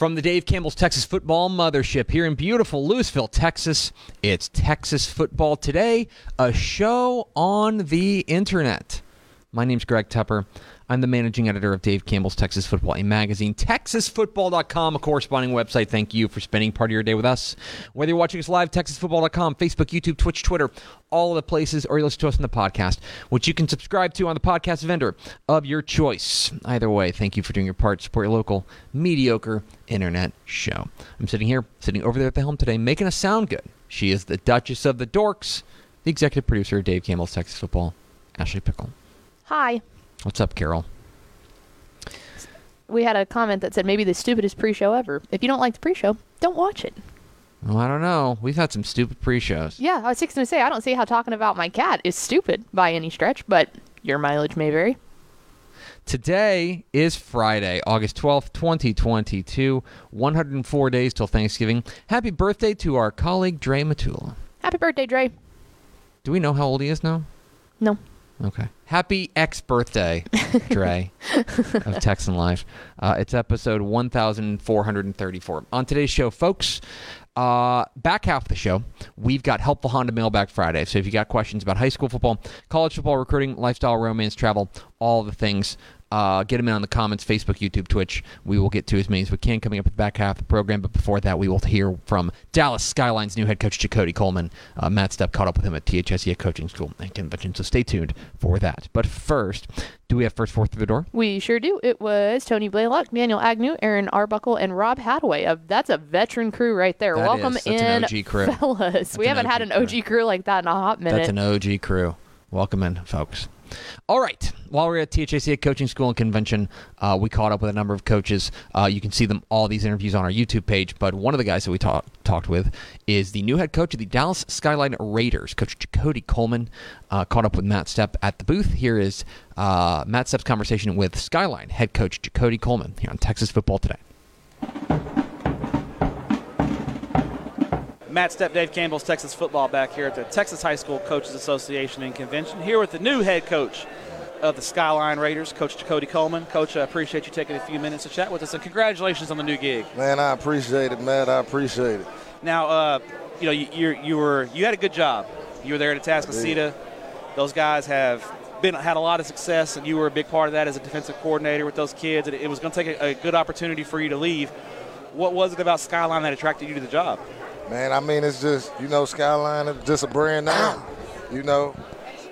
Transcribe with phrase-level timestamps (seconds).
[0.00, 3.92] From the Dave Campbell's Texas Football Mothership here in beautiful Lewisville, Texas,
[4.22, 9.02] it's Texas Football Today, a show on the internet.
[9.52, 10.46] My name's Greg Tepper.
[10.88, 15.88] I'm the managing editor of Dave Campbell's Texas Football, a magazine, TexasFootball.com, a corresponding website.
[15.88, 17.56] Thank you for spending part of your day with us.
[17.92, 20.70] Whether you're watching us live, TexasFootball.com, Facebook, YouTube, Twitch, Twitter,
[21.10, 23.66] all of the places, or you listen to us on the podcast, which you can
[23.66, 25.16] subscribe to on the podcast vendor
[25.48, 26.52] of your choice.
[26.64, 28.00] Either way, thank you for doing your part.
[28.02, 28.64] Support your local
[28.94, 30.88] mediocre internet show.
[31.18, 33.64] I'm sitting here, sitting over there at the helm today, making us sound good.
[33.88, 35.64] She is the Duchess of the Dorks,
[36.04, 37.94] the executive producer of Dave Campbell's Texas Football,
[38.38, 38.90] Ashley Pickle.
[39.50, 39.82] Hi.
[40.22, 40.84] What's up, Carol?
[42.86, 45.22] We had a comment that said maybe the stupidest pre-show ever.
[45.32, 46.94] If you don't like the pre-show, don't watch it.
[47.60, 48.38] Well, I don't know.
[48.40, 49.80] We've had some stupid pre-shows.
[49.80, 52.00] Yeah, I was just going to say I don't see how talking about my cat
[52.04, 53.70] is stupid by any stretch, but
[54.02, 54.96] your mileage may vary.
[56.06, 59.82] Today is Friday, August 12th, 2022.
[60.12, 61.82] 104 days till Thanksgiving.
[62.06, 64.36] Happy birthday to our colleague Dre Matula.
[64.60, 65.32] Happy birthday, Dre.
[66.22, 67.24] Do we know how old he is now?
[67.80, 67.98] No.
[68.42, 68.68] Okay.
[68.86, 70.24] Happy ex birthday,
[70.70, 71.12] Dre,
[71.84, 72.64] of Texan Life.
[72.98, 75.66] Uh, it's episode 1434.
[75.72, 76.80] On today's show, folks,
[77.36, 78.82] uh, back half of the show,
[79.16, 80.84] we've got Helpful Honda Mailbag Friday.
[80.86, 82.40] So if you got questions about high school football,
[82.70, 85.76] college football, recruiting, lifestyle, romance, travel, all the things,
[86.10, 88.24] uh, get them in on the comments, Facebook, YouTube, Twitch.
[88.44, 90.36] We will get to as many as we can coming up at the back half
[90.36, 90.80] of the program.
[90.80, 94.50] But before that, we will hear from Dallas Skyline's new head coach, Jacody Coleman.
[94.76, 97.54] Uh, Matt Stepp caught up with him at THSCA Coaching School and Convention.
[97.54, 98.88] So stay tuned for that.
[98.92, 99.68] But first,
[100.08, 101.06] do we have first four through the door?
[101.12, 101.78] We sure do.
[101.84, 105.46] It was Tony Blaylock, Daniel Agnew, Aaron Arbuckle, and Rob Hadaway.
[105.46, 107.14] Uh, that's a veteran crew right there.
[107.14, 107.52] That Welcome.
[107.52, 108.46] That's in, an OG crew.
[108.52, 109.16] fellas.
[109.16, 111.16] we haven't had an OG crew like that in a hot minute.
[111.16, 112.16] That's an OG crew.
[112.50, 113.48] Welcome in, folks.
[114.08, 114.52] All right.
[114.68, 117.72] While we are at THAC Coaching School and Convention, uh, we caught up with a
[117.72, 118.52] number of coaches.
[118.74, 120.96] Uh, you can see them all these interviews on our YouTube page.
[120.98, 122.72] But one of the guys that we ta- talked with
[123.06, 126.68] is the new head coach of the Dallas Skyline Raiders, Coach Jacody Coleman.
[127.10, 128.74] Uh, caught up with Matt Stepp at the booth.
[128.74, 129.24] Here is
[129.56, 135.19] uh, Matt Stepp's conversation with Skyline head coach Jacody Coleman here on Texas Football Today.
[138.10, 142.02] Matt Stepp, Dave Campbell's Texas football back here at the Texas High School Coaches Association
[142.02, 142.60] and Convention.
[142.60, 143.86] Here with the new head coach
[144.42, 146.44] of the Skyline Raiders, Coach Jacody Coleman.
[146.46, 149.36] Coach, I appreciate you taking a few minutes to chat with us, and congratulations on
[149.36, 149.86] the new gig.
[149.96, 151.28] Man, I appreciate it, Matt.
[151.28, 152.06] I appreciate it.
[152.42, 152.98] Now, uh,
[153.38, 155.26] you know, you, you, you were you had a good job.
[155.64, 156.74] You were there at Atascocita.
[157.36, 158.28] Those guys have
[158.60, 160.76] been had a lot of success, and you were a big part of that as
[160.76, 162.26] a defensive coordinator with those kids.
[162.26, 164.50] And it was going to take a, a good opportunity for you to leave.
[165.12, 167.20] What was it about Skyline that attracted you to the job?
[167.70, 170.54] Man, I mean, it's just you know, Skyline is just a brand name.
[170.56, 170.84] Ah.
[171.30, 171.72] You know,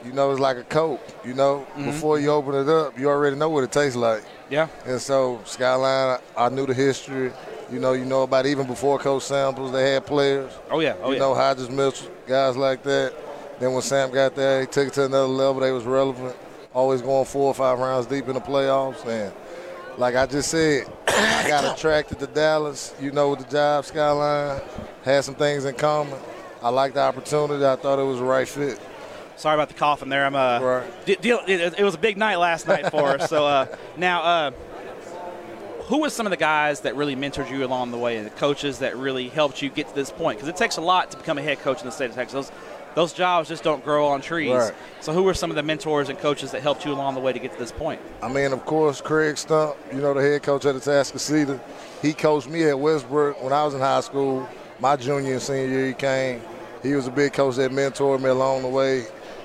[0.05, 1.01] you know, it's like a Coke.
[1.25, 1.85] You know, mm-hmm.
[1.85, 4.25] before you open it up, you already know what it tastes like.
[4.51, 4.67] Yeah.
[4.85, 7.31] And so Skyline, I, knew the history.
[7.71, 10.53] You know, you know about even before Coach Samples, they had players.
[10.73, 10.97] Oh yeah.
[11.03, 11.21] Oh you yeah.
[11.21, 13.15] know, Hodges Mitchell, guys like that.
[13.61, 15.61] Then when Sam got there, he took it to another level.
[15.61, 16.35] They was relevant.
[16.75, 19.07] Always going four or five rounds deep in the playoffs.
[19.07, 19.33] And
[19.99, 20.87] like I just said,
[21.25, 22.95] I got attracted to Dallas.
[23.01, 24.61] You know, with the job, Skyline
[25.05, 26.19] had some things in common.
[26.63, 27.65] I liked the opportunity.
[27.65, 28.81] I thought it was the right fit.
[29.37, 30.27] Sorry about the coughing there.
[30.27, 31.09] I'm uh, Right.
[31.09, 31.25] it,
[31.79, 33.31] it was a big night last night for us.
[33.31, 33.67] So uh,
[33.97, 34.51] now, uh,
[35.83, 38.31] who was some of the guys that really mentored you along the way, and the
[38.31, 40.39] coaches that really helped you get to this point?
[40.39, 42.49] Because it takes a lot to become a head coach in the state of Texas.
[42.49, 42.53] Those,
[42.95, 44.53] those jobs just don't grow on trees.
[44.53, 44.75] Right.
[45.01, 47.33] So, who were some of the mentors and coaches that helped you along the way
[47.33, 48.01] to get to this point?
[48.23, 51.61] I mean, of course, Craig Stump, you know, the head coach at Atascocita.
[52.03, 54.49] He coached me at Westbrook when I was in high school.
[54.81, 56.43] My junior and senior year, he came.
[56.83, 59.05] He was a big coach that mentored me along the way,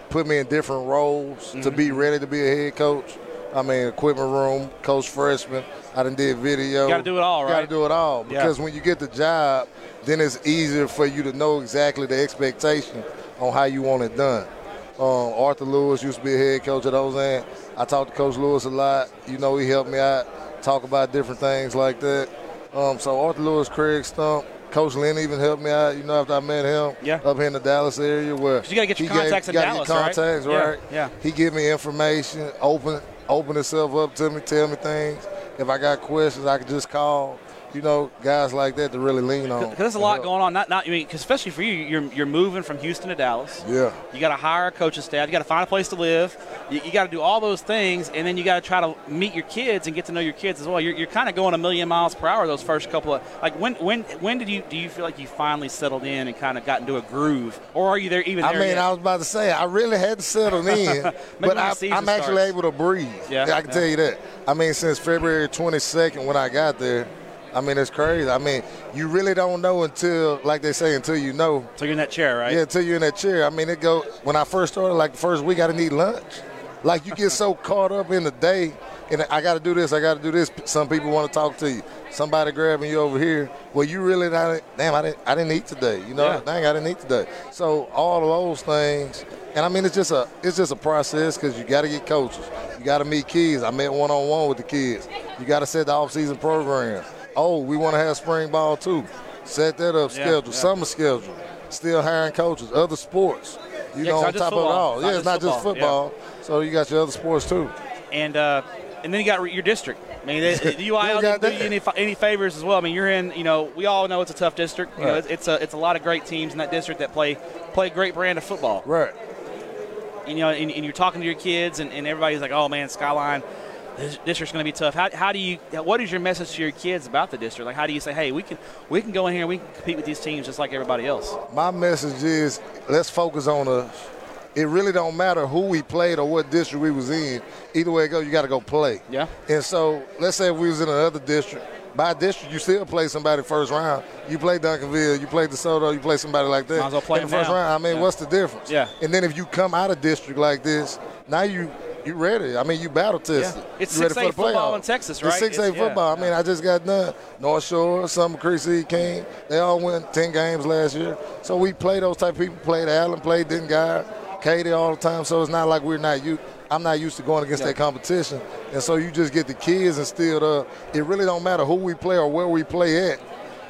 [0.10, 1.98] put me in different roles to be mm-hmm.
[1.98, 3.18] ready to be a head coach.
[3.56, 5.64] I mean, equipment room, coach freshman.
[5.96, 6.84] I done did video.
[6.84, 8.42] You gotta do it all, gotta do it all Yeah.
[8.42, 9.68] because when you get the job,
[10.06, 13.04] then it's easier for you to know exactly the expectation
[13.40, 14.46] on how you want it done.
[15.00, 17.44] Um, Arthur Lewis used to be a head coach at Ozen.
[17.76, 19.10] I talked to Coach Lewis a lot.
[19.28, 22.30] You know, he helped me out, talk about different things like that.
[22.74, 25.96] Um, so Arthur Lewis, Craig Stump, Coach Lynn even helped me out.
[25.98, 27.20] You know, after I met him Yeah.
[27.26, 29.56] up here in the Dallas area, where you gotta get your he gave- contacts in
[29.56, 30.16] Dallas, get right?
[30.16, 30.80] contacts, Yeah, right?
[30.92, 31.10] yeah.
[31.22, 35.26] He give me information, open open himself up to me, tell me things.
[35.58, 37.40] If I got questions, I could just call.
[37.74, 39.62] You know, guys like that to really lean on.
[39.64, 40.54] Because there's a lot going on.
[40.54, 40.88] Not, not.
[40.88, 43.64] I mean, 'cause especially for you, you're you're moving from Houston to Dallas.
[43.68, 43.92] Yeah.
[44.14, 45.28] You got to hire a coaching staff.
[45.28, 46.38] You got to find a place to live.
[46.70, 48.96] You, you got to do all those things, and then you got to try to
[49.08, 50.80] meet your kids and get to know your kids as well.
[50.80, 53.60] You're, you're kind of going a million miles per hour those first couple of like
[53.60, 56.58] when when when did you do you feel like you finally settled in and kind
[56.58, 58.78] of got into a groove, or are you there even I mean, yet?
[58.78, 62.44] I was about to say I really had to settle in, but I, I'm actually
[62.44, 63.08] able to breathe.
[63.30, 63.76] Yeah, I can yeah.
[63.76, 64.20] tell you that.
[64.48, 67.08] I mean, since February 22nd when I got there,
[67.56, 68.30] I mean it's crazy.
[68.30, 68.64] I mean,
[68.94, 71.68] you really don't know until, like they say, until you know.
[71.76, 72.54] so you're in that chair, right?
[72.54, 73.46] Yeah, until you're in that chair.
[73.46, 75.92] I mean, it go when I first started, like the first week, I didn't eat
[75.92, 76.24] lunch.
[76.84, 78.74] Like you get so caught up in the day,
[79.10, 80.52] and I got to do this, I got to do this.
[80.66, 81.82] Some people want to talk to you.
[82.12, 83.50] Somebody grabbing you over here.
[83.74, 84.62] Well, you really not.
[84.78, 85.18] Damn, I didn't.
[85.26, 86.00] I didn't eat today.
[86.08, 86.42] You know, Yeah.
[86.46, 87.26] dang, I didn't eat today.
[87.52, 89.24] So all of those things,
[89.56, 92.06] and I mean, it's just a it's just a process because you got to get
[92.06, 92.46] coaches.
[92.78, 93.64] You got to meet kids.
[93.64, 95.08] I met one on one with the kids.
[95.40, 97.04] You got to set the off season program.
[97.36, 99.04] Oh, we want to have spring ball too.
[99.44, 100.12] Set that up.
[100.12, 100.44] Yeah, schedule.
[100.46, 100.52] yeah.
[100.52, 101.36] Summer schedule.
[101.70, 102.72] Still hiring coaches.
[102.74, 103.58] Other sports.
[103.96, 105.00] You Yeah, know, on top of it all.
[105.00, 106.44] It's yeah, it's not just football, football.
[106.44, 107.70] So you got your other sports too.
[108.12, 108.62] and uh,
[109.04, 110.00] and then you got your district.
[110.22, 112.78] I mean, they- the got didn't do you any, any favors as well.
[112.78, 113.34] I mean, you're in.
[113.36, 114.98] You know, we all know it's a tough district.
[114.98, 117.12] You know, it's, it's a it's a lot of great teams in that district that
[117.12, 117.36] play
[117.74, 118.84] play a great brand of football.
[118.86, 119.14] Right.
[120.28, 122.88] you know, and, and you're talking to your kids, and, and everybody's like, "Oh man,
[122.88, 123.44] Skyline,
[123.98, 125.58] this district's going to be tough." How, how do you?
[125.72, 127.66] What is your message to your kids about the district?
[127.66, 128.58] Like, how do you say, "Hey, we can
[128.90, 131.06] we can go in here, and we can compete with these teams just like everybody
[131.06, 131.34] else"?
[131.54, 132.60] My message is
[132.90, 133.90] let's focus on the.
[134.56, 137.42] It really don't matter who we played or what district we was in.
[137.74, 139.02] Either way it goes, you got to go play.
[139.10, 139.28] Yeah.
[139.50, 141.66] And so let's say if we was in another district.
[141.96, 144.04] By district, you still play somebody first round.
[144.28, 146.80] You play Duncanville, you play DeSoto, you play somebody like that.
[146.80, 147.56] Might as well play in the first now.
[147.56, 147.86] round.
[147.86, 148.02] I mean, Yeah.
[148.02, 148.70] what's the difference?
[148.72, 148.88] Yeah.
[149.04, 150.98] And then if you come out of district like this,
[151.28, 151.72] now you
[152.06, 152.58] you ready.
[152.58, 153.64] I mean, you battle tested.
[153.64, 153.70] Yeah.
[153.80, 154.76] It's you ready 6A for the football playoff.
[154.76, 155.32] in Texas, right?
[155.42, 156.18] It's 6A It's- yeah, football.
[156.18, 157.14] I mean, I just got done.
[157.40, 158.84] North Shore, Summer Creek C.E.
[158.84, 159.26] King.
[159.50, 161.18] They all won 10 games last year.
[161.42, 162.56] So we play those type of people.
[162.58, 164.04] Played Allen, played Guy,
[164.42, 165.24] Katy all the time.
[165.26, 166.42] So it's not like we're not used.
[166.72, 168.42] I'm not used to going against that competition.
[168.72, 170.68] And so you just get the kids instilled up.
[170.96, 173.20] It really don't matter who we play or where we play at.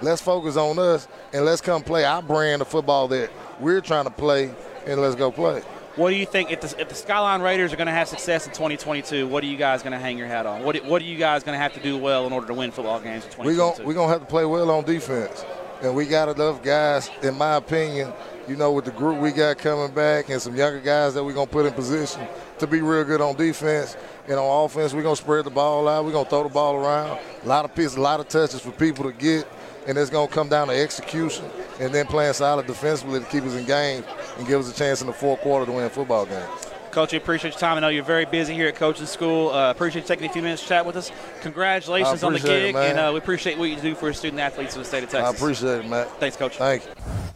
[0.02, 4.06] Let's focus on us and let's come play our brand of football that we're trying
[4.06, 4.52] to play
[4.86, 5.62] and let's go play.
[5.96, 8.48] What do you think if the, if the Skyline Raiders are going to have success
[8.48, 9.28] in 2022?
[9.28, 10.64] What are you guys going to hang your hat on?
[10.64, 12.72] What what are you guys going to have to do well in order to win
[12.72, 13.58] football games in We're 2022?
[13.58, 15.46] going we're gonna have to play well on defense.
[15.84, 18.12] And we got enough guys, in my opinion,
[18.48, 21.34] you know, with the group we got coming back and some younger guys that we're
[21.34, 22.26] gonna put in position
[22.58, 23.96] to be real good on defense.
[24.28, 27.20] And on offense, we're gonna spread the ball out, we're gonna throw the ball around.
[27.44, 29.48] A lot of pieces, a lot of touches for people to get.
[29.86, 31.46] And it's gonna come down to execution
[31.80, 34.04] and then playing solid defensively to keep us in game
[34.38, 36.48] and give us a chance in the fourth quarter to win a football game.
[36.92, 37.78] Coach, we appreciate your time.
[37.78, 39.50] I know you're very busy here at coaching school.
[39.50, 41.12] Uh, appreciate you taking a few minutes to chat with us.
[41.42, 44.40] Congratulations on the appreciate it, gig, and uh, we appreciate what you do for student
[44.40, 45.34] athletes in the state of Texas.
[45.34, 46.08] I appreciate it, Matt.
[46.20, 46.58] Thanks, Coach.
[46.58, 46.92] Thank you.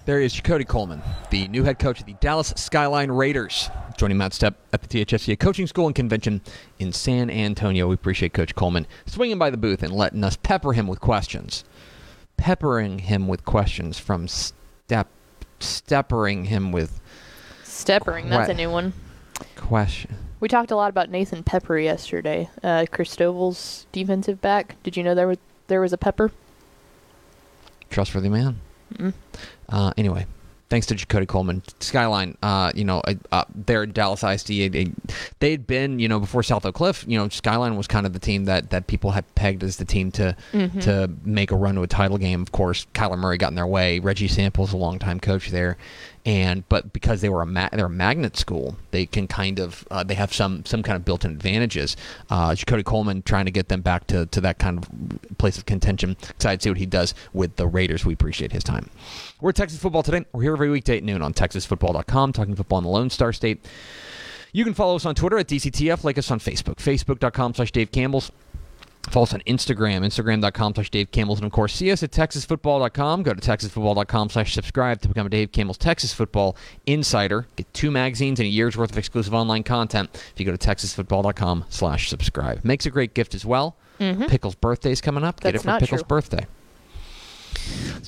[0.05, 1.01] There is Cody Coleman,
[1.31, 5.39] the new head coach of the Dallas Skyline Raiders, joining Matt Stepp at the THSCA
[5.39, 6.41] Coaching School and Convention
[6.77, 7.87] in San Antonio.
[7.87, 11.65] We appreciate Coach Coleman swinging by the booth and letting us pepper him with questions.
[12.37, 15.07] Peppering him with questions from Stepp,
[15.59, 16.99] steppering him with
[17.63, 18.93] Steppering, that's a new one.
[19.55, 20.15] question.
[20.39, 22.49] We talked a lot about Nathan Pepper yesterday.
[22.63, 24.75] Uh, Christoval's defensive back.
[24.83, 26.31] Did you know there was there was a Pepper?
[27.89, 28.59] Trustworthy man.
[28.95, 29.09] Hmm.
[29.69, 30.25] Uh, anyway,
[30.69, 32.37] thanks to Cody Coleman, Skyline.
[32.41, 34.91] Uh, you know, uh, uh, there at Dallas ISD, they,
[35.39, 37.05] they had been, you know, before South Oak Cliff.
[37.07, 39.85] You know, Skyline was kind of the team that that people had pegged as the
[39.85, 40.35] team to
[40.81, 42.41] to make a run to a title game.
[42.41, 43.99] Of course, Kyler Murray got in their way.
[43.99, 45.77] Reggie Sample's a longtime coach there,
[46.27, 49.87] and but because they were a ma- they're a magnet school, they can kind of
[49.89, 51.95] uh, they have some some kind of built-in advantages.
[52.29, 52.53] Uh,
[52.85, 56.17] Coleman trying to get them back to to that kind of place of contention.
[56.29, 58.05] Excited to see what he does with the Raiders.
[58.05, 58.89] We appreciate his time.
[59.39, 60.25] We're Texas football today.
[60.33, 63.65] We're here every weekday at noon on TexasFootball.com, talking football in the Lone Star State.
[64.51, 67.91] You can follow us on Twitter at DCTF, like us on Facebook, Facebook.com slash Dave
[67.91, 68.31] Campbell's.
[69.09, 71.39] Follow us on Instagram, Instagram.com slash Dave Campbell's.
[71.39, 73.23] And of course, see us at TexasFootball.com.
[73.23, 77.47] Go to TexasFootball.com slash subscribe to become a Dave Campbell's Texas Football Insider.
[77.55, 80.57] Get two magazines and a year's worth of exclusive online content if you go to
[80.57, 82.63] TexasFootball.com slash subscribe.
[82.63, 83.77] Makes a great gift as well.
[83.99, 84.25] Mm-hmm.
[84.25, 85.39] Pickle's birthday's coming up.
[85.39, 86.07] Get it for Pickle's true.
[86.07, 86.45] birthday.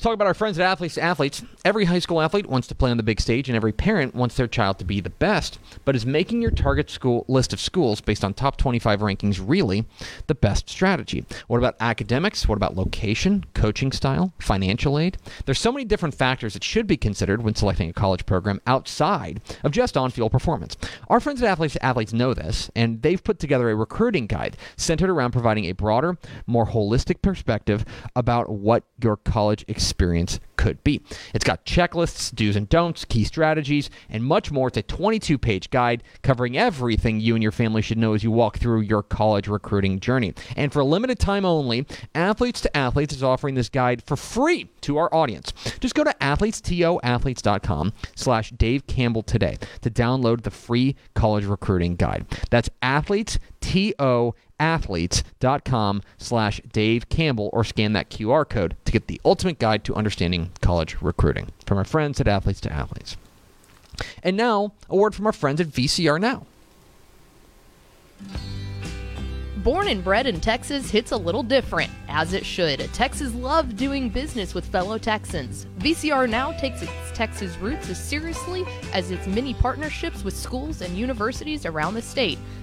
[0.00, 1.42] talk about our friends at Athletes Athletes.
[1.64, 4.34] Every high school athlete wants to play on the big stage, and every parent wants
[4.36, 5.58] their child to be the best.
[5.84, 9.84] But is making your target school list of schools based on top 25 rankings really
[10.26, 11.26] the best strategy?
[11.48, 12.48] What about academics?
[12.48, 15.18] What about location, coaching style, financial aid?
[15.44, 19.42] There's so many different factors that should be considered when selecting a college program outside
[19.64, 20.76] of just on-field performance.
[21.08, 25.10] Our friends at Athletes Athletes know this, and they've put together a recruiting guide centered
[25.10, 26.16] around providing a broader,
[26.46, 31.00] more holistic perspective about what your college experience could be.
[31.32, 34.68] It's got checklists, do's and don'ts, key strategies, and much more.
[34.68, 38.30] It's a 22 page guide covering everything you and your family should know as you
[38.30, 40.34] walk through your college recruiting journey.
[40.56, 44.68] And for a limited time only, Athletes to Athletes is offering this guide for free
[44.82, 45.54] to our audience.
[45.80, 52.26] Just go to athletetoathletes.com slash Dave Campbell today to download the free college recruiting guide.
[52.50, 59.20] That's athletes, T-O athletes.com slash Dave Campbell or scan that QR code to get the
[59.24, 63.16] ultimate guide to understanding college recruiting from our friends at Athletes to Athletes.
[64.22, 66.46] And now, a word from our friends at VCR Now.
[69.62, 72.80] Born and bred in Texas hits a little different, as it should.
[72.94, 75.66] Texas loves doing business with fellow Texans.
[75.80, 78.64] VCR now takes its Texas roots as seriously
[78.94, 82.38] as its many partnerships with schools and universities around the state.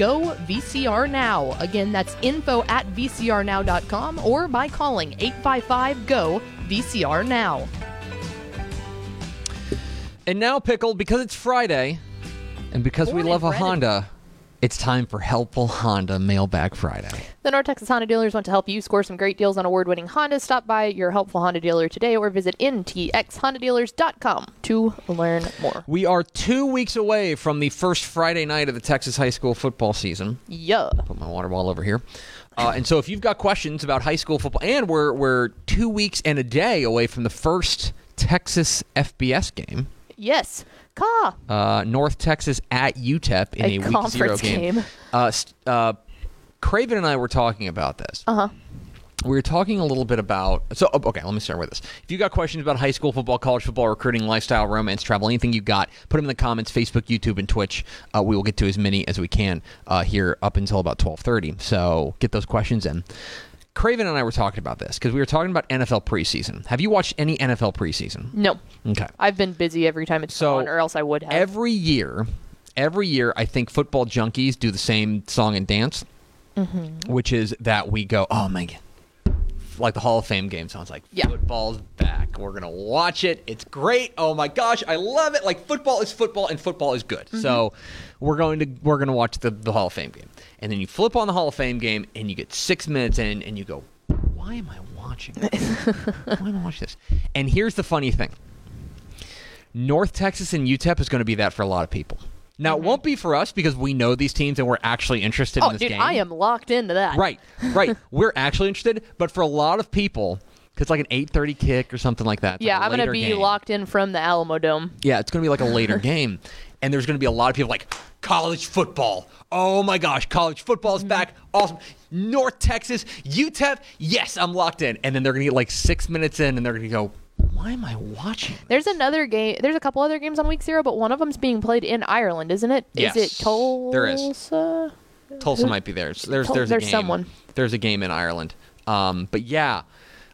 [0.00, 1.54] GO VCR Now.
[1.60, 7.68] Again, that's info at vcrnow.com or by calling 855 GO VCR Now.
[10.26, 11.98] And now, Pickle, because it's Friday
[12.72, 14.08] and because we Born and love a Honda,
[14.62, 17.08] it's time for Helpful Honda Mailbag Friday.
[17.42, 19.88] The North Texas Honda dealers want to help you score some great deals on award
[19.88, 20.42] winning Hondas.
[20.42, 25.82] Stop by your helpful Honda dealer today or visit ntxhondadealers.com to learn more.
[25.86, 29.54] We are two weeks away from the first Friday night of the Texas high school
[29.54, 30.38] football season.
[30.46, 30.90] Yeah.
[31.06, 32.02] Put my water bottle over here.
[32.58, 35.88] Uh, and so, if you've got questions about high school football, and we're we're two
[35.88, 39.86] weeks and a day away from the first Texas FBS game,
[40.20, 40.64] Yes.
[40.94, 41.34] Ka.
[41.48, 44.74] uh, North Texas at UTEP in A a, week zero conference game.
[44.74, 44.84] game.
[45.12, 45.94] Uh, st- uh,
[46.60, 48.22] Craven and I were talking about this.
[48.26, 48.48] Uh huh.
[49.24, 51.80] we were talking a little bit about so oh, okay let me start with this
[52.02, 55.52] if you got questions about high school football college football recruiting lifestyle romance travel anything
[55.52, 57.84] you got put them in the comments facebook youtube and twitch
[58.16, 60.98] uh, we will get to as many as we can uh, here up until about
[60.98, 63.04] 12.30 so get those questions in
[63.80, 66.66] craven and i were talking about this because we were talking about nfl preseason.
[66.66, 68.32] Have you watched any nfl preseason?
[68.34, 68.58] No.
[68.86, 69.06] okay.
[69.18, 71.32] I've been busy every time it's So, on, or else I would have.
[71.32, 72.26] every year
[72.76, 76.04] every year i think football junkies do the same song and dance
[76.58, 77.10] mm-hmm.
[77.10, 78.78] which is that we go oh my god
[79.78, 81.26] like the hall of fame game sounds like Yeah.
[81.26, 82.38] football's back.
[82.38, 83.42] We're gonna watch it.
[83.46, 84.12] It's great.
[84.18, 84.84] Oh my gosh.
[84.86, 85.42] I love it.
[85.44, 87.26] Like football is football and football is good.
[87.26, 87.40] Mm-hmm.
[87.40, 87.72] So
[88.20, 90.28] we're going to we're gonna watch the, the hall of fame game
[90.60, 93.18] and then you flip on the hall of fame game and you get six minutes
[93.18, 93.82] in and you go
[94.34, 95.86] why am i watching this?
[96.24, 96.96] why am i watching this
[97.34, 98.30] and here's the funny thing
[99.72, 102.18] North Texas and UTEP is going to be that for a lot of people.
[102.58, 102.86] Now, it mm-hmm.
[102.88, 105.72] won't be for us because we know these teams and we're actually interested oh, in
[105.74, 106.00] this dude, game.
[106.00, 107.16] I am locked into that.
[107.16, 107.40] Right,
[107.72, 107.96] right.
[108.10, 110.38] we're actually interested, but for a lot of people,
[110.74, 112.56] because it's like an 8:30 kick or something like that.
[112.56, 113.38] it's Yeah, like I'm gonna be game.
[113.38, 114.90] locked in from the Alamo Dome.
[115.02, 116.38] Yeah, it's going to be like a later game,
[116.82, 119.28] and there's going to be a lot of people like college football.
[119.52, 121.34] Oh my gosh, college football's back!
[121.52, 121.78] Awesome.
[122.10, 123.78] North Texas, UTEP.
[123.98, 124.98] Yes, I'm locked in.
[125.04, 127.12] And then they're going to get like six minutes in, and they're going to go,
[127.54, 129.56] "Why am I watching?" There's another game.
[129.60, 132.02] There's a couple other games on week zero, but one of them's being played in
[132.04, 132.84] Ireland, isn't it?
[132.94, 133.92] Is Yes, it Tulsa?
[133.92, 134.50] there is.
[135.40, 136.06] Tulsa might be there.
[136.06, 136.90] There's there's, Tul- there's a there's game.
[136.90, 137.26] someone.
[137.54, 138.54] There's a game in Ireland.
[138.86, 139.82] Um, but yeah,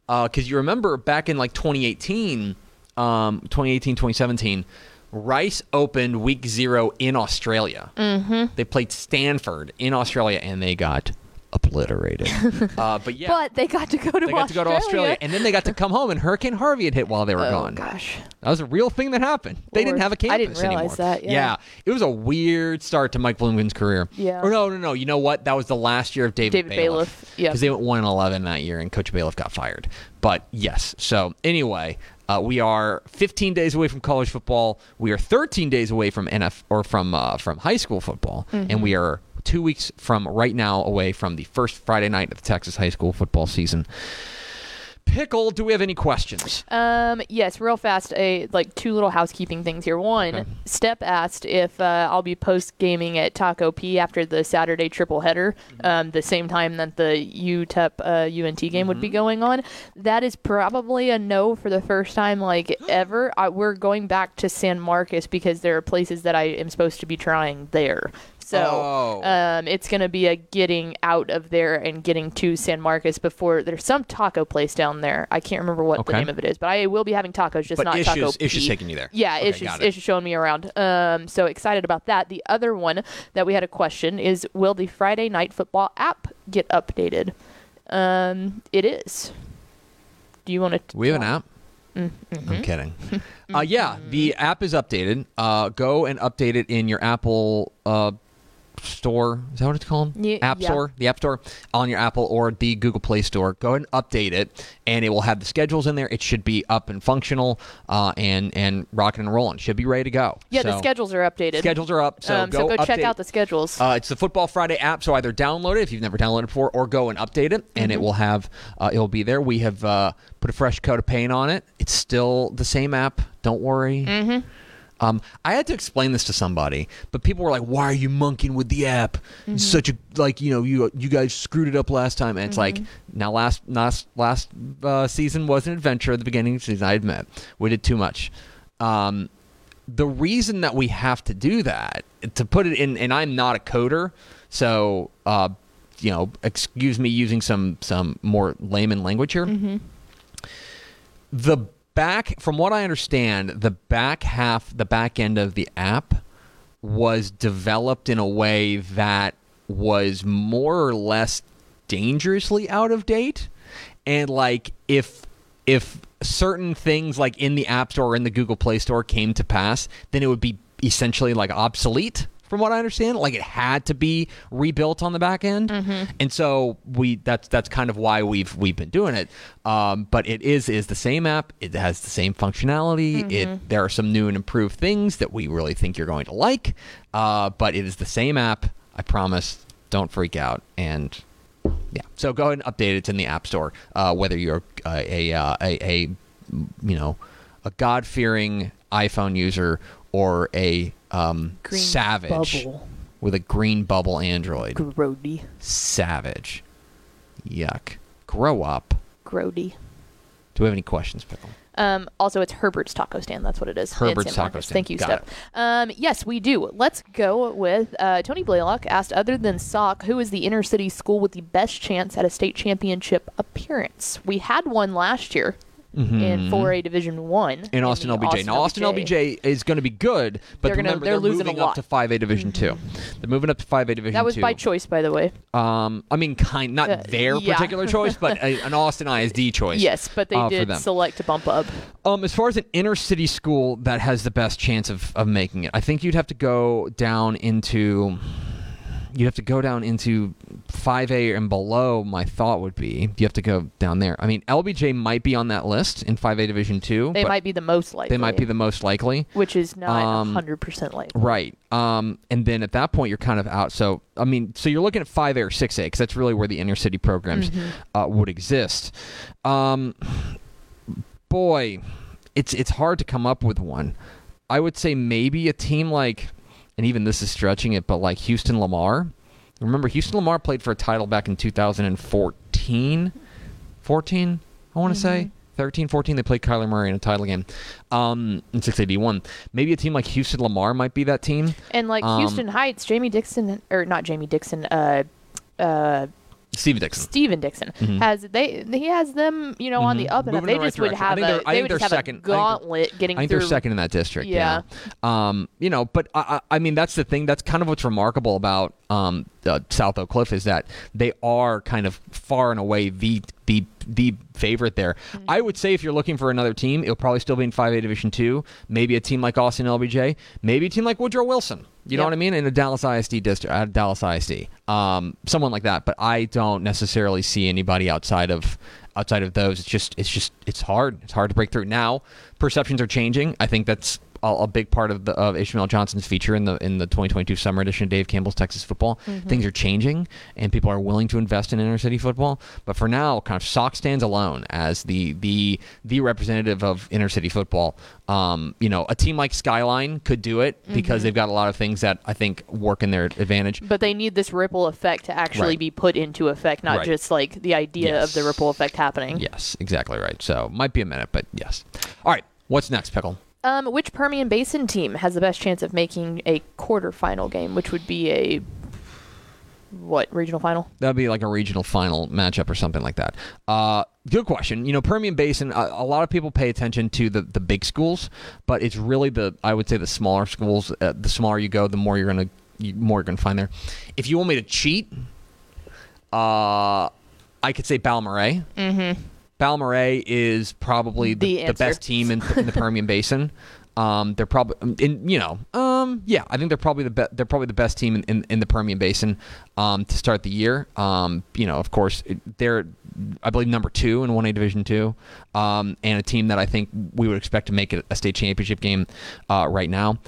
[0.07, 2.57] because you remember back in like 2018,
[2.97, 4.65] um, 2018, 2017,
[5.13, 7.91] Rice opened week zero in Australia.
[7.97, 8.55] Mm-hmm.
[8.57, 11.13] They played Stanford in Australia and they got
[11.53, 12.29] obliterated.
[12.79, 15.17] uh, but yeah, But they got to go to they got to go to Australia,
[15.21, 17.47] and then they got to come home, and Hurricane Harvey had hit while they were
[17.47, 17.75] oh gone.
[17.75, 18.19] gosh.
[18.41, 19.59] That was a real thing that happened.
[19.73, 21.15] They didn't have a campus I didn't realize anymore.
[21.15, 21.57] that, yeah.
[21.85, 24.09] it was a weird start to Mike Bloomgren's career.
[24.13, 24.43] Yeah.
[24.43, 24.93] Or no, no, no.
[24.93, 25.45] You know what?
[25.45, 27.49] That was the last year of David, David Bailiff, yeah.
[27.49, 29.89] Because they went one and eleven that year, and Coach Bailiff got fired.
[30.21, 30.95] But yes.
[30.99, 34.81] So anyway, uh, we are 15 days away from college football.
[34.99, 38.71] We are 13 days away from NF or from uh, from high school football, Mm-hmm.
[38.71, 42.39] and we are two weeks from right now away from the first Friday night of
[42.39, 43.87] the Texas high school football season.
[45.07, 46.63] Pickle, do we have any questions?
[46.69, 48.13] Um, yes, real fast.
[48.17, 49.97] A like two little housekeeping things here.
[49.99, 50.45] One, Okay.
[50.67, 55.21] Stepp asked if uh, I'll be post gaming at Taco P after the Saturday triple
[55.21, 55.87] header, Mm-hmm.
[55.87, 59.13] um, the same time that the UTEP uh, UNT game would be Mm-hmm.
[59.15, 59.63] going on.
[59.95, 63.33] That is probably a no for the first time like ever.
[63.39, 67.01] I, we're going back to San Marcos because there are places that I am supposed
[67.01, 68.11] to be trying there.
[68.47, 69.21] So Oh.
[69.29, 73.19] um, it's going to be a getting out of there and getting to San Marcos
[73.19, 75.27] before there's some taco place down there.
[75.33, 76.13] I can't remember what Okay.
[76.13, 78.07] the name of it is, but I will be having tacos, just But not Ish
[78.07, 78.29] taco.
[78.29, 78.69] is- Ish P.
[78.69, 79.09] taking you there.
[79.11, 79.87] Yeah, Okay, Ish, is, got it.
[79.89, 80.71] Ish is showing me around.
[80.79, 82.29] Um, so excited about that.
[82.29, 83.03] The other one
[83.35, 87.33] that we had a question is, will the Friday Night Football app get updated?
[87.91, 89.33] Um, it is.
[90.45, 90.97] Do you want to?
[90.97, 91.45] We have an app.
[91.97, 92.51] Mm-hmm.
[92.53, 92.95] I'm kidding.
[93.55, 95.25] uh, yeah, the app is updated.
[95.37, 98.13] Uh, go and update it in your Apple uh,
[98.81, 99.43] store.
[99.55, 100.17] Is that what it's called?
[100.17, 100.69] Ye- app yeah.
[100.69, 101.41] store, the App Store
[101.75, 103.55] on your Apple or the Google Play Store.
[103.55, 106.09] Go ahead and update it, and it will have the schedules in there.
[106.11, 109.59] It should be up and functional, uh, and and rocking and rolling.
[109.59, 110.39] Should be ready to go.
[110.51, 111.59] Yeah, the schedules are updated.
[111.59, 112.23] schedules are up.
[112.23, 113.81] So um, go, so go check out the schedules.
[113.81, 116.47] uh, it's the Football Friday app, so either download it if you've never downloaded it
[116.47, 117.91] before, or go and update it, and Mm-hmm.
[117.93, 119.41] it will have uh, it will be there.
[119.41, 121.65] We have uh, put a fresh coat of paint on it.
[121.79, 123.21] It's still the same app.
[123.43, 124.05] Don't worry.
[124.07, 124.47] Mm-hmm.
[125.01, 128.09] Um, I had to explain this to somebody, but people were like, "Why are you
[128.09, 129.19] monkeying with the app?
[129.43, 129.59] Mm-hmm.
[129.59, 132.57] Such a like you know you you guys screwed it up last time." And it's
[132.59, 133.19] like Mm-hmm.
[133.19, 134.49] now last last last
[134.83, 136.89] uh, season was an adventure at the beginning of the season.
[136.89, 137.27] I admit
[137.59, 138.33] we did too much.
[138.81, 139.29] Um,
[139.89, 143.55] the reason that we have to do that to put it in and i'm not
[143.55, 144.11] a coder
[144.49, 145.49] so uh,
[146.01, 149.47] you know excuse me using some some more layman language here
[151.33, 151.59] the
[151.97, 156.15] back from what i understand the back half the back end of the app
[156.87, 159.35] was developed in a way that
[159.69, 161.43] was more or less
[161.89, 163.49] dangerously out of date.
[164.07, 165.23] And like if
[165.67, 169.35] if certain things like in the app store or in the google play store came
[169.35, 173.43] to pass then it would be essentially like obsolete from what i understand like it
[173.43, 175.71] had to be rebuilt on the back end.
[176.21, 179.29] And so we that's that's kind of why we've we've been doing it.
[179.65, 181.53] Um, but it is is the same app.
[181.61, 183.31] It has the same functionality.
[183.33, 186.35] It there are some new and improved things that we really think you're going to
[186.35, 186.75] like.
[187.13, 188.67] Uh, but it is the same app.
[188.95, 189.65] I promise.
[189.91, 190.63] Don't freak out.
[190.77, 191.19] And
[191.93, 192.03] yeah.
[192.17, 192.97] So go ahead and update it.
[192.97, 193.73] It's in the App Store.
[193.95, 195.97] Uh, whether you're uh, a, uh, a a
[196.83, 197.17] you know
[197.65, 199.81] a God fearing iPhone user
[200.13, 202.89] or a um, savage bubble.
[203.21, 205.43] with a green bubble Android, Grody.
[205.59, 206.63] savage.
[207.49, 207.97] Yuck.
[208.27, 208.95] Grow up.
[209.25, 209.75] Grody.
[210.55, 211.51] Do we have any questions, Pickle?
[211.79, 213.45] Um, also, it's Herbert's Taco Stand.
[213.45, 213.93] That's what it is.
[213.93, 214.61] Herbert's Taco.
[214.61, 214.73] Stand.
[214.73, 215.51] Thank you, Got Steph.
[215.55, 216.71] Um, yes, we do.
[216.73, 220.89] Let's go with uh, Tony Blaylock asked, other than Sock, who is the inner city
[220.89, 224.19] school with the best chance at a state championship appearance?
[224.25, 225.57] We had one last year
[225.97, 227.75] in 4A Division One Mm-hmm.
[227.77, 228.45] in Austin LBJ.
[228.45, 231.47] now, Austin LBJ is going to be good, but They're gonna- remember they're they're, losing
[231.49, 231.77] a lot.
[231.77, 231.81] Mm-hmm.
[231.81, 232.77] up to 5A Division Two.
[233.21, 234.41] They're moving up to 5A Division That was Two.
[234.43, 235.33] by choice, by the way.
[235.55, 237.55] Um, I mean, kind not Uh, their yeah.
[237.55, 239.81] particular choice, but a, an Austin ISD choice.
[239.81, 241.67] Yes, but they uh, did select to bump up.
[242.05, 245.27] Um, as far as an inner city school that has the best chance of, of
[245.27, 248.19] making it, I think you'd have to go down into
[249.15, 250.35] you'd have to go down into
[250.87, 252.05] 5A and below.
[252.05, 254.15] My thought would be you have to go down there.
[254.21, 257.13] I mean, LBJ might be on that list in 5A Division Two.
[257.13, 258.15] They might be the most likely.
[258.15, 259.27] they might be the most likely.
[259.33, 261.21] which is not um, hundred percent likely.
[261.21, 261.59] Right.
[261.73, 263.73] Um, and then at that point, you're kind of out.
[263.73, 266.61] So, I mean, so you're looking at 5A or 6A because that's really where the
[266.61, 267.51] inner city programs
[267.95, 268.95] uh, would exist.
[269.45, 269.95] Um,
[271.29, 271.81] boy,
[272.35, 273.97] it's it's hard to come up with one.
[274.49, 276.29] I would say maybe a team like,
[276.79, 279.09] and even this is stretching it, but like Houston Lamar.
[279.61, 283.13] Remember, Houston Lamar played for a title back in 2014.
[283.83, 284.41] 14,
[284.75, 285.31] I want to say.
[285.57, 287.47] 13, 14, they played Kyler Murray in a title game
[287.91, 289.23] um, in 681.
[289.55, 291.55] Maybe a team like Houston Lamar might be that team.
[291.71, 295.05] And like Um, Houston Heights, Jamie Dixon or not Jamie Dixon, uh,
[295.59, 296.09] uh,
[296.53, 297.03] Steve Dixon.
[297.05, 297.69] Steven Dixon
[298.01, 300.43] has they he has them you know on the up and up.
[300.43, 300.47] Mm-hmm.
[300.47, 301.07] They the right just would direction.
[301.07, 302.15] Have a think would they're just have second.
[302.17, 303.39] I a think they're- gauntlet getting I think through.
[303.41, 304.29] they're second in that district.
[304.29, 304.63] Yeah.
[305.03, 305.29] Yeah.
[305.29, 307.27] Um, you know, but I, I I mean, that's the thing.
[307.27, 311.61] That's kind of what's remarkable about um, uh, South Oak Cliff is that they are
[311.61, 314.97] kind of far and away the the the favorite there.
[315.13, 315.25] Mm-hmm.
[315.29, 317.81] I would say if you're looking for another team, it'll probably still be in 5A
[317.83, 318.45] Division Two.
[318.69, 320.17] Maybe a team like Austin LBJ.
[320.43, 321.67] Maybe a team like Woodrow Wilson.
[321.89, 322.35] You know what I mean?
[322.35, 325.85] In a Dallas ISD district, uh, Dallas ISD, um, someone like that.
[325.85, 328.59] But I don't necessarily see anybody outside of
[328.97, 329.61] outside of those.
[329.61, 330.99] It's just it's just it's hard.
[331.05, 331.67] It's hard to break through.
[331.67, 332.03] Now
[332.41, 333.37] perceptions are changing.
[333.39, 334.01] I think that's
[334.35, 337.37] a, a big part of the of Ishmael Johnson's feature in the in the 2022
[337.37, 338.99] summer edition of Dave Campbell's Texas Football.
[339.27, 342.41] Things are changing, and people are willing to invest in inner city football.
[342.65, 347.09] But for now, kind of Sock stands alone as the the the representative of inner
[347.09, 347.77] city football.
[348.09, 351.49] Um, you know, a team like Skyline could do it because they've got a lot
[351.49, 353.61] of things that I think work in their advantage.
[353.67, 355.59] But they need this ripple effect to actually Right.
[355.59, 356.87] be put into effect, not Right.
[356.87, 359.19] just like the idea of the ripple effect happening.
[359.19, 360.21] Yes, exactly right.
[360.23, 361.65] So might be a minute, but yes.
[362.05, 363.19] All right, what's next, Pickle?
[363.47, 367.71] Um, which Permian Basin team has the best chance of making a quarterfinal game, which
[367.71, 368.41] would be a
[369.71, 370.69] what regional final?
[370.81, 373.15] That'd be like a regional final matchup or something like that.
[373.47, 374.67] Uh, good question.
[374.67, 375.53] You know, Permian Basin.
[375.53, 378.11] A, a lot of people pay attention to the the big schools,
[378.47, 380.73] but it's really the I would say the smaller schools.
[380.81, 382.29] Uh, the smaller you go, the more you're gonna
[382.59, 383.51] you, more you're gonna find there.
[383.97, 384.93] If you want me to cheat,
[386.13, 386.89] uh,
[387.45, 388.45] I could say Balmorhea.
[388.57, 389.01] Mm-hmm.
[389.39, 393.31] Balmorhea is probably the, The the, best team in, in the Permian Basin.
[393.77, 397.27] Um, they're probably, in you know, um, yeah, I think they're probably the be- they're
[397.27, 399.19] probably the best team in, in, in the Permian Basin
[399.59, 400.67] um, to start the year.
[400.77, 402.67] Um, you know, of course, it- they're
[403.23, 404.95] I believe number two in one A Division two,
[405.35, 408.15] um, and a team that I think we would expect to make it a state
[408.15, 408.87] championship game
[409.29, 409.99] uh, right now.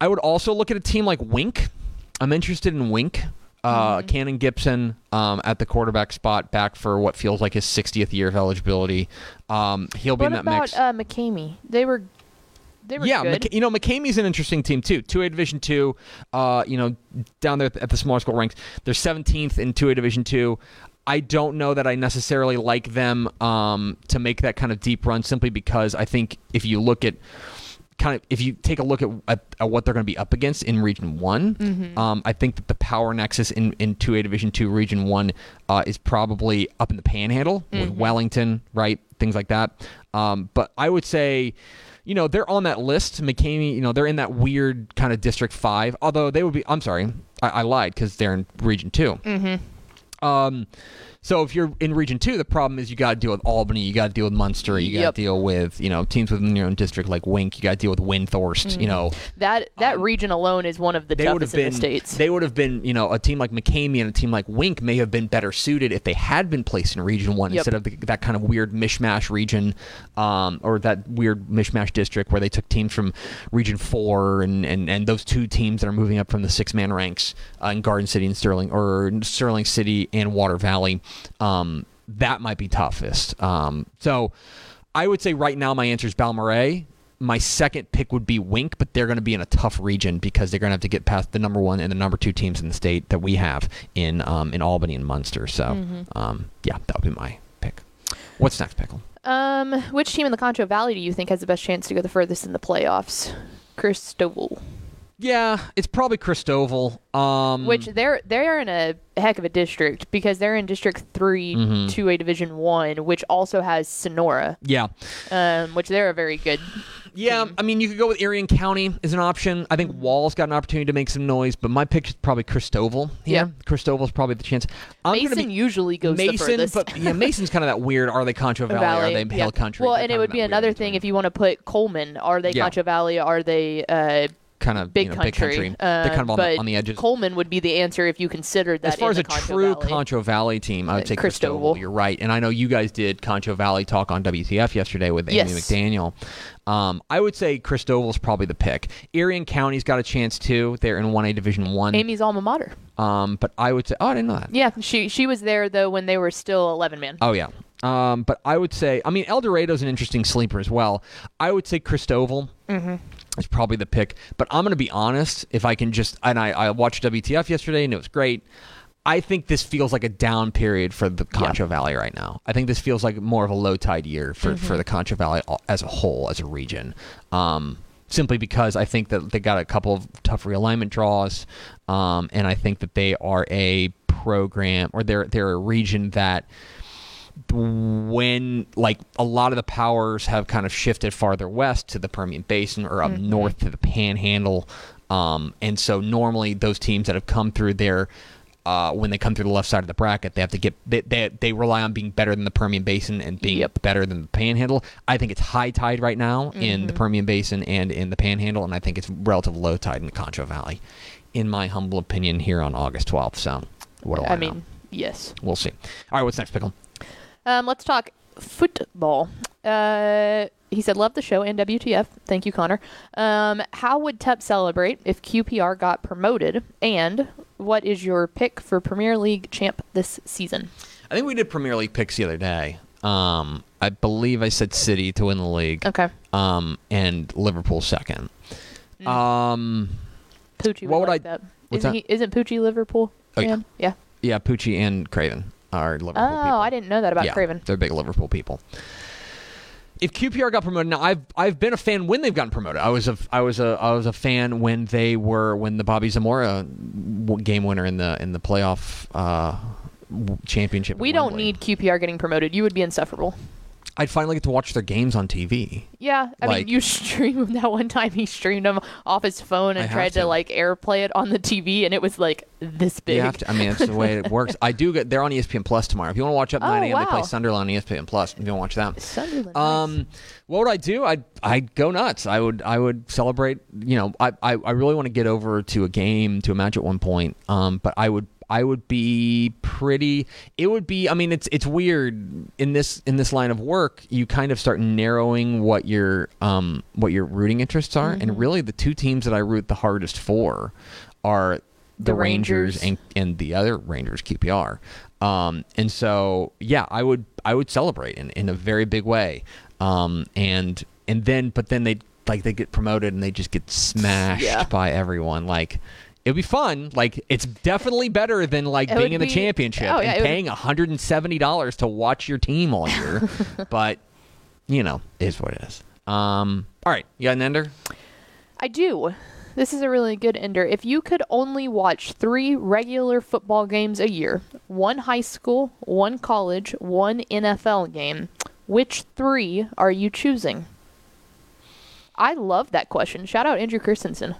[0.00, 1.68] I would also look at a team like Wink.
[2.22, 3.22] I'm interested in Wink.
[3.62, 8.12] Uh, Cannon Gibson um, at the quarterback spot, back for what feels like his 60th
[8.12, 9.08] year of eligibility.
[9.48, 10.76] Um, he'll be What in that about mix.
[10.76, 11.56] uh, McCamey?
[11.68, 12.02] They were
[12.86, 13.42] they were yeah, good.
[13.42, 15.02] McC- you know McCamey's an interesting team too.
[15.02, 15.94] Two A Division two,
[16.32, 16.96] uh, you know,
[17.40, 20.58] down there at the smaller school ranks, they're 17th in two A Division two.
[21.06, 25.04] I don't know that I necessarily like them um, to make that kind of deep
[25.06, 27.14] run, simply because I think if you look at
[28.00, 30.18] kind of if you take a look at, at, at what they're going to be
[30.18, 31.96] up against in Region One, Mm-hmm.
[31.96, 35.30] um, I think that the power nexus in in two A Division Two Region One
[35.68, 37.80] uh, is probably up in the Panhandle Mm-hmm.
[37.80, 39.86] with Wellington, right, things like that.
[40.14, 41.54] Um, but I would say.
[42.04, 43.22] You know they're on that list.
[43.22, 45.94] McCamey, you know they're in that weird kind of District Five.
[46.00, 49.20] Although they would be, I'm sorry, I, I lied because they're in Region 2
[50.22, 50.66] um,
[51.22, 53.80] so if you're in Region Two, the problem is you got to deal with Albany,
[53.80, 55.14] you got to deal with Muenster, you got Yep.
[55.16, 57.76] to deal with you know teams within your own district like Wink, you got to
[57.76, 58.80] deal with Windthorst.
[58.80, 61.54] You know that that region alone is one of the Um, they would have toughest
[61.66, 62.16] in the states.
[62.16, 64.80] they would have been you know a team like McCamey and a team like Wink
[64.82, 67.58] may have been better suited if they had been placed in Region One Yep.
[67.60, 69.74] instead of the, that kind of weird mishmash region
[70.16, 73.12] um, or that weird mishmash district where they took teams from
[73.52, 76.72] Region Four and and, and those two teams that are moving up from the six
[76.72, 81.00] man ranks uh, in Garden City and Sterling or Sterling City and Water Valley.
[81.40, 83.40] Um, that might be toughest.
[83.42, 84.32] Um, so
[84.94, 86.84] I would say right now my answer is Balmorhea.
[87.22, 90.18] My second pick would be Wink, but they're going to be in a tough region
[90.18, 92.32] because they're going to have to get past the number one and the number two
[92.32, 95.48] teams in the state that we have in um, in Albany and Muenster.
[95.48, 96.18] So, Mm-hmm.
[96.18, 97.82] um, yeah, that would be my pick.
[98.38, 99.02] What's next, Pickle?
[99.24, 101.94] um, which team in the Concho Valley do you think has the best chance to
[101.94, 103.34] go the furthest in the playoffs?
[103.76, 104.60] Christoval.
[105.22, 106.98] Yeah, it's probably Christoval.
[107.14, 111.54] Um, Which they're they're in a heck of a district because they're in District 3
[111.56, 111.86] Mm-hmm.
[111.88, 114.86] to a Division One, which also has Sonora, yeah,
[115.30, 116.58] um, which they're a very good.
[117.14, 117.44] yeah.
[117.58, 119.66] I mean, you could go with Irion County as an option.
[119.70, 122.44] I think Wall's got an opportunity to make some noise, but my pick is probably
[122.44, 123.10] Christoval.
[123.26, 123.48] Yeah.
[123.66, 124.66] Christoval's probably the chance.
[125.04, 128.08] I'm Mason be- usually goes Mason, but yeah, Mason's kind of that weird.
[128.08, 128.80] Are they Concho Valley?
[128.80, 129.42] Valley, Are they yeah.
[129.42, 129.84] Hill Country?
[129.84, 132.16] Well, They're and it would be another thing if you want to put Coleman.
[132.16, 132.62] Are they Yeah.
[132.62, 133.18] Concho Valley?
[133.18, 134.28] Are they uh,
[134.60, 135.30] kind of big you know, country?
[135.30, 135.76] big country.
[135.80, 136.96] Uh, They're kind of on the, on the edges.
[136.96, 138.92] Coleman would be the answer if you considered that.
[138.92, 139.88] as far as the a Concho true Valley.
[139.88, 141.16] Concho Valley team, I would Uh, say.
[141.16, 141.78] Christoval.
[141.78, 145.28] You're right, and I know you guys did Concho Valley talk on WTF yesterday with
[145.28, 146.12] Amy McDaniel.
[146.66, 148.88] Um, I would say Christoval's probably the pick.
[149.14, 150.76] Irion County's got a chance too.
[150.80, 151.94] They're in one A Division One.
[151.94, 152.72] Amy's alma mater.
[152.98, 154.54] Um, but I would say, oh, I didn't know that.
[154.54, 157.16] Yeah, she she was there though when they were still eleven man.
[157.20, 157.48] Oh yeah.
[157.82, 161.02] Um, but I would say, I mean, Eldorado's an interesting sleeper as well.
[161.40, 162.50] I would say Christoval
[163.38, 164.16] is probably the pick.
[164.36, 165.46] But I'm going to be honest.
[165.50, 168.42] If I can just, and I, I watched WTF yesterday and it was great.
[169.06, 172.42] I think this feels like a down period for the Concho Valley right now.
[172.44, 175.14] I think this feels like more of a low tide year for, for the Concho
[175.14, 176.94] Valley as a whole, as a region.
[177.32, 181.46] Um, simply because I think that they got a couple of tough realignment draws,
[181.88, 186.44] um, and I think that they are a program or they're they're a region that
[187.52, 192.08] when like a lot of the powers have kind of shifted farther west to the
[192.08, 194.68] Permian Basin or up north to the Panhandle,
[195.10, 198.08] um, and so normally those teams that have come through there
[198.66, 200.74] uh, when they come through the left side of the bracket, they have to get
[200.86, 203.80] they, they, they rely on being better than the Permian Basin and being Yep.
[203.82, 204.84] better than the Panhandle.
[205.08, 206.86] I think it's high tide right now in Mm-hmm.
[206.86, 210.06] the Permian Basin and in the Panhandle, and I think it's relative low tide in
[210.06, 210.80] the Concho Valley,
[211.32, 212.40] in my humble opinion.
[212.40, 213.62] Here on August 12th, so
[214.02, 214.40] what do I, I know?
[214.52, 215.34] mean, yes.
[215.42, 215.70] We'll see.
[216.12, 216.74] All right, what's next, Pickle?
[217.50, 219.28] Um, let's talk football.
[219.64, 222.80] Uh, he said, "Love the show and WTF." Thank you, Connor.
[223.14, 226.62] Um, how would TEP celebrate if QPR got promoted?
[226.80, 230.70] And what is your pick for Premier League champ this season?
[231.10, 232.78] I think we did Premier League picks the other day.
[233.02, 235.84] Um, I believe I said City to win the league.
[235.86, 238.28] Okay, Um, and Liverpool second.
[239.00, 239.06] Mm.
[239.08, 239.88] Um,
[240.58, 240.86] Poochie.
[240.86, 241.40] What would like I- That.
[241.72, 241.96] Isn't that?
[241.96, 242.04] he?
[242.08, 243.10] Isn't Poochie Liverpool?
[243.36, 243.56] Oh, yeah.
[243.78, 243.92] yeah.
[244.22, 246.58] yeah, Pucci and Craven are Liverpool Oh, people.
[246.58, 247.60] I didn't know that about yeah, Craven.
[247.64, 248.60] They're big Liverpool people.
[250.00, 252.80] If QPR got promoted, now I've I've been a fan when they've gotten promoted.
[252.80, 255.84] I was a I was a I was a fan when they were when the
[255.84, 256.64] Bobby Zamora
[257.42, 259.56] game winner in the in the playoff uh,
[260.46, 260.96] championship.
[260.96, 262.54] We don't need QPR getting promoted.
[262.54, 263.34] You would be insufferable.
[264.00, 265.82] I'd finally get to watch their games on TV.
[265.98, 268.12] Yeah, I Like- mean, you stream them that one time.
[268.12, 270.20] He streamed them off his phone and tried to.
[270.20, 270.26] to.
[270.26, 273.16] like airplay it on the TV, and it was like this big.
[273.16, 273.50] You have to.
[273.50, 274.56] I mean, that's the way it works.
[274.62, 275.10] I do get.
[275.10, 276.10] They're on ESPN Plus tomorrow.
[276.10, 277.22] If you want to watch up Oh, 9 a.m., they play wow.
[277.22, 278.34] Sunderland on ESPN Plus.
[278.38, 279.02] If you want to watch that.
[279.02, 279.54] Sunderland.
[279.56, 280.06] Um, nice.
[280.46, 281.04] what would I do?
[281.04, 282.24] I'd I'd go nuts.
[282.26, 283.58] I would I would celebrate.
[283.78, 286.54] You know, I I, I really want to get over to a game to a
[286.54, 287.36] match at one point.
[287.48, 290.26] Um, but I would I would be pretty.
[290.58, 291.08] It would be.
[291.08, 292.14] I mean, it's it's weird
[292.58, 294.02] in this in this line of work.
[294.10, 298.60] You kind of start narrowing what your um what your rooting interests are, and really
[298.60, 300.72] the two teams that I root the hardest for
[301.24, 301.60] are
[301.98, 302.82] the, The Rangers, Rangers.
[302.82, 304.78] and and the other Rangers QPR.
[305.20, 309.44] Um, and so yeah, I would I would celebrate in, in a very big way.
[309.80, 313.70] Um, and and then but then they like they get promoted and they just get
[313.70, 314.64] smashed Yeah.
[314.64, 315.46] by everyone.
[315.46, 315.78] Like
[316.24, 316.90] it'd be fun.
[316.94, 320.20] Like it's definitely better than like It being in the be- championship oh, yeah, and
[320.22, 323.28] would- paying hundred and seventy dollars to watch your team all year.
[323.70, 323.98] but
[324.66, 325.82] you know, it is what it is.
[326.06, 327.70] Um, all right, you got an ender?
[328.58, 329.14] I do.
[329.56, 330.64] This is a really good ender.
[330.64, 336.18] If you could only watch three regular football games a year, one high school, one
[336.18, 338.28] college, one NFL game,
[338.66, 340.66] which three are you choosing?
[342.14, 343.26] I love that question.
[343.26, 344.36] Shout out Andrew Christensen.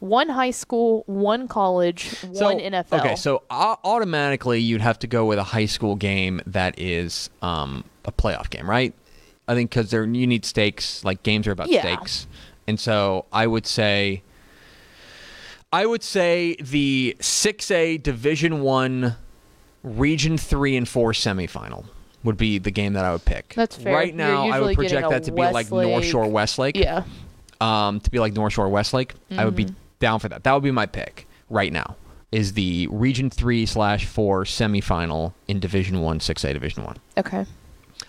[0.00, 3.00] One high school, one college, one NFL.
[3.00, 7.28] Okay, so au- automatically you'd have to go with a high school game that is
[7.42, 8.94] um, a playoff game, right?
[9.46, 11.04] I think because there you need stakes.
[11.04, 11.80] Like games are about Yeah.
[11.82, 12.26] stakes,
[12.66, 14.22] and so I would say,
[15.72, 19.16] I would say the six A Division One,
[19.82, 21.84] Region Three and Four semifinal
[22.24, 23.54] would be the game that I would pick.
[23.54, 23.94] That's fair.
[23.94, 27.04] Right now, I would project that to be like North Shore Westlake yeah.
[27.60, 29.74] um, to be like North Shore Westlake, I would be Mm-hmm.
[30.00, 30.42] Down for that.
[30.44, 31.94] That would be my pick right now.
[32.32, 36.96] Is the Region Three slash Four semifinal in Division One, Six A Division One.
[37.16, 37.46] Okay.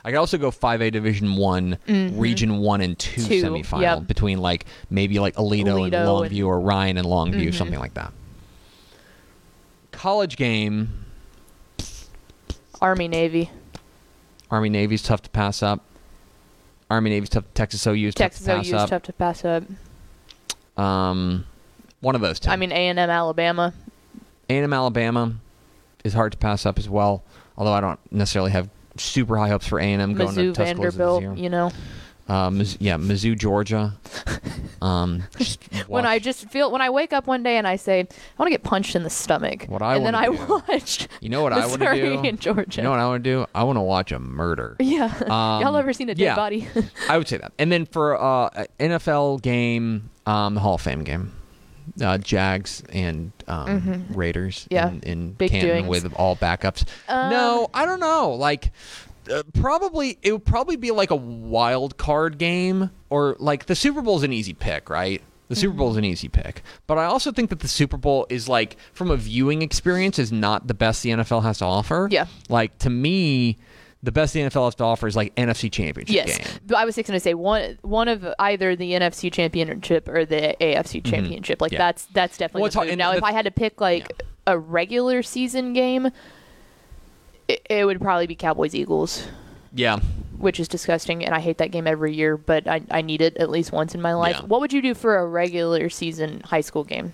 [0.06, 3.28] I could also go Five A Division One, Region One and Two, Mm-hmm.
[3.30, 4.08] Two, semifinal yep.
[4.08, 6.36] between like maybe like Aledo, and Aledo and- Mm-hmm.
[6.38, 8.14] Longview or Ryan and Longview, something like that.
[9.92, 10.90] College game,
[12.80, 13.50] Army Navy.
[14.50, 15.84] Army Navy's tough to pass up.
[16.90, 17.46] Army Navy's tough.
[17.54, 18.80] Texas OU's Texas tough to pass up.
[18.80, 19.64] Texas OU tough to pass up.
[20.78, 20.84] up.
[20.84, 21.46] Um,
[22.02, 22.50] one of those two.
[22.50, 23.74] I mean A and M Alabama.
[24.50, 25.34] A&M Alabama
[26.04, 27.24] is hard to pass up as well.
[27.58, 31.22] Although I don't necessarily have super high hopes for A&M going to Tuscaloosa this Vanderbilt.
[31.22, 31.34] year.
[31.36, 31.72] You know.
[32.28, 33.94] Uh, yeah, Mizzou, Georgia.
[34.84, 35.22] Um,
[35.86, 38.06] when I just feel when I wake up one day and I say I
[38.40, 41.30] want to get punched in the stomach, What I and then I do- watch you
[41.30, 42.28] know what I want to Missouri do.
[42.28, 42.78] and Georgia.
[42.82, 43.46] You know what I want to do?
[43.54, 44.76] I want to watch a murder.
[44.80, 46.36] yeah, y'all Um, ever seen a dead yeah.
[46.36, 46.68] body?
[47.10, 47.52] I would say that.
[47.60, 51.32] And then for uh, a NFL game, um, the Hall of Fame game,
[52.02, 54.74] uh, Jags and um, Raiders Mm-hmm.
[54.74, 54.90] Yeah.
[54.90, 55.90] in, in Big Canton doings.
[56.04, 56.86] with all backups.
[57.08, 58.32] Um, no, I don't know.
[58.34, 58.72] Like,
[59.32, 64.02] uh, probably it would probably be like a wild card game or like the Super
[64.02, 65.22] Bowl is an easy pick, right?
[65.50, 68.26] The Super Bowl is an easy pick, but I also think that the Super Bowl
[68.30, 72.08] is like from a viewing experience is not the best the NFL has to offer.
[72.10, 72.28] Yeah.
[72.48, 73.58] like to me,
[74.04, 76.48] the best the NFL has to offer is like NFC Championship yes, game.
[76.76, 80.56] I was just going to say one one of either the NFC Championship or the
[80.60, 81.62] AFC Championship.
[81.62, 81.76] Like Mm-hmm.
[81.82, 81.88] Yeah.
[81.88, 82.92] that's that's definitely Well, the hard- move.
[82.94, 86.10] and Now, the- if I had to pick like a regular season game,
[87.48, 89.28] it, it would probably be Cowboys Eagles.
[89.74, 90.00] Yeah.
[90.38, 93.38] which is disgusting, and I hate that game every year, but I, I need it
[93.38, 94.38] at least once in my life.
[94.40, 94.46] Yeah.
[94.48, 97.14] What would you do for a regular season high school game?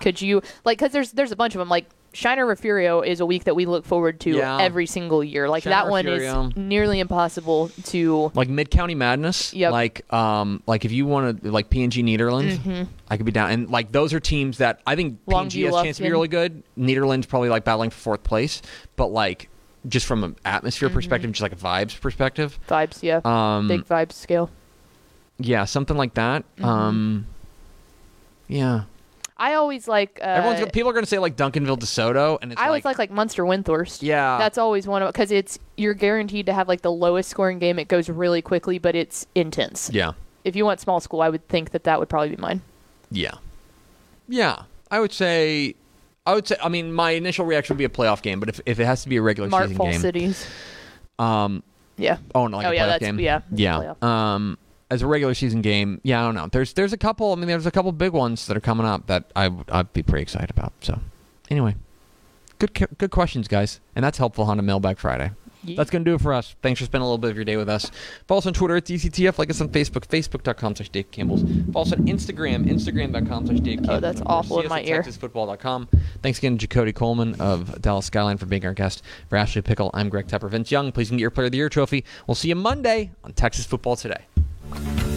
[0.00, 3.26] Could you like because there's there's a bunch of them like Shiner Refugio is a
[3.26, 4.58] week that we look forward to Yeah.
[4.60, 5.48] every single year.
[5.48, 6.48] Like Shiner that one Refugio.
[6.48, 8.32] is nearly impossible to.
[8.34, 9.54] like mid county madness.
[9.54, 9.72] Yep.
[9.72, 13.50] Like um like if you want to like PNG Nederland, I could be down.
[13.52, 16.28] And like those are teams that I think PNG has a chance to be really
[16.28, 16.62] good.
[16.76, 18.60] Nederland's probably like battling for fourth place,
[18.96, 19.48] but like
[19.88, 23.20] just from an atmosphere perspective, just like a vibes perspective, Vibes, yeah.
[23.24, 24.50] um, Big vibes scale.
[25.38, 26.44] yeah, something like that.
[26.60, 27.26] Um,
[28.48, 28.82] yeah,
[29.42, 30.20] I always like.
[30.22, 32.98] Uh, everyone's gonna- people are gonna say like Duncanville DeSoto, and it's I always like,
[32.98, 34.02] like like Muenster Windthorst.
[34.02, 37.58] yeah, That's always one of because it's you're guaranteed to have like the lowest scoring
[37.58, 37.78] game.
[37.78, 39.90] It goes really quickly, but it's intense.
[39.92, 40.12] yeah,
[40.44, 42.60] If you want small school, I would think that that would probably be mine.
[43.10, 43.32] yeah,
[44.28, 44.62] yeah.
[44.90, 45.74] I would say.
[46.26, 46.56] I would say.
[46.62, 49.02] I mean, my initial reaction would be a playoff game, but if, if it has
[49.04, 50.46] to be a regular Mart season game, Cities.
[51.18, 51.62] um,
[51.96, 52.18] Yeah.
[52.34, 53.20] Oh, no, like Oh, a yeah, playoff that's- game.
[53.20, 53.76] yeah, it's a yeah.
[53.76, 54.02] playoff.
[54.04, 54.58] Um,
[54.90, 56.48] as a regular season game, yeah, I don't know.
[56.50, 57.32] There's there's a couple.
[57.32, 60.02] I mean, there's a couple big ones that are coming up that I I'd be
[60.02, 60.72] pretty excited about.
[60.80, 61.00] So,
[61.50, 61.76] anyway,
[62.58, 65.30] good good questions, guys, and that's helpful Honda Mailbag Friday.
[65.62, 65.76] Yeah.
[65.76, 66.56] That's gonna do it for us.
[66.62, 67.90] Thanks for spending a little bit of your day with us.
[68.26, 69.38] Follow us on Twitter at DCTF.
[69.38, 71.42] Like us on Facebook, facebook.com slash Dave Campbell's.
[71.72, 73.94] Follow us on Instagram, instagram.com slash Dave oh, Campbell.
[73.96, 75.02] Oh, that's awful in my ear.
[75.02, 75.88] TexasFootball.com.
[76.22, 79.02] Thanks again to Jacody Coleman of Dallas Skyline for being our guest.
[79.28, 80.48] For Ashley Pickle, I'm Greg Tepper.
[80.48, 82.04] Vince Young, please can get your Player of the Year trophy.
[82.26, 84.24] We'll see you Monday on Texas Football Today.
[84.72, 85.09] Thank you.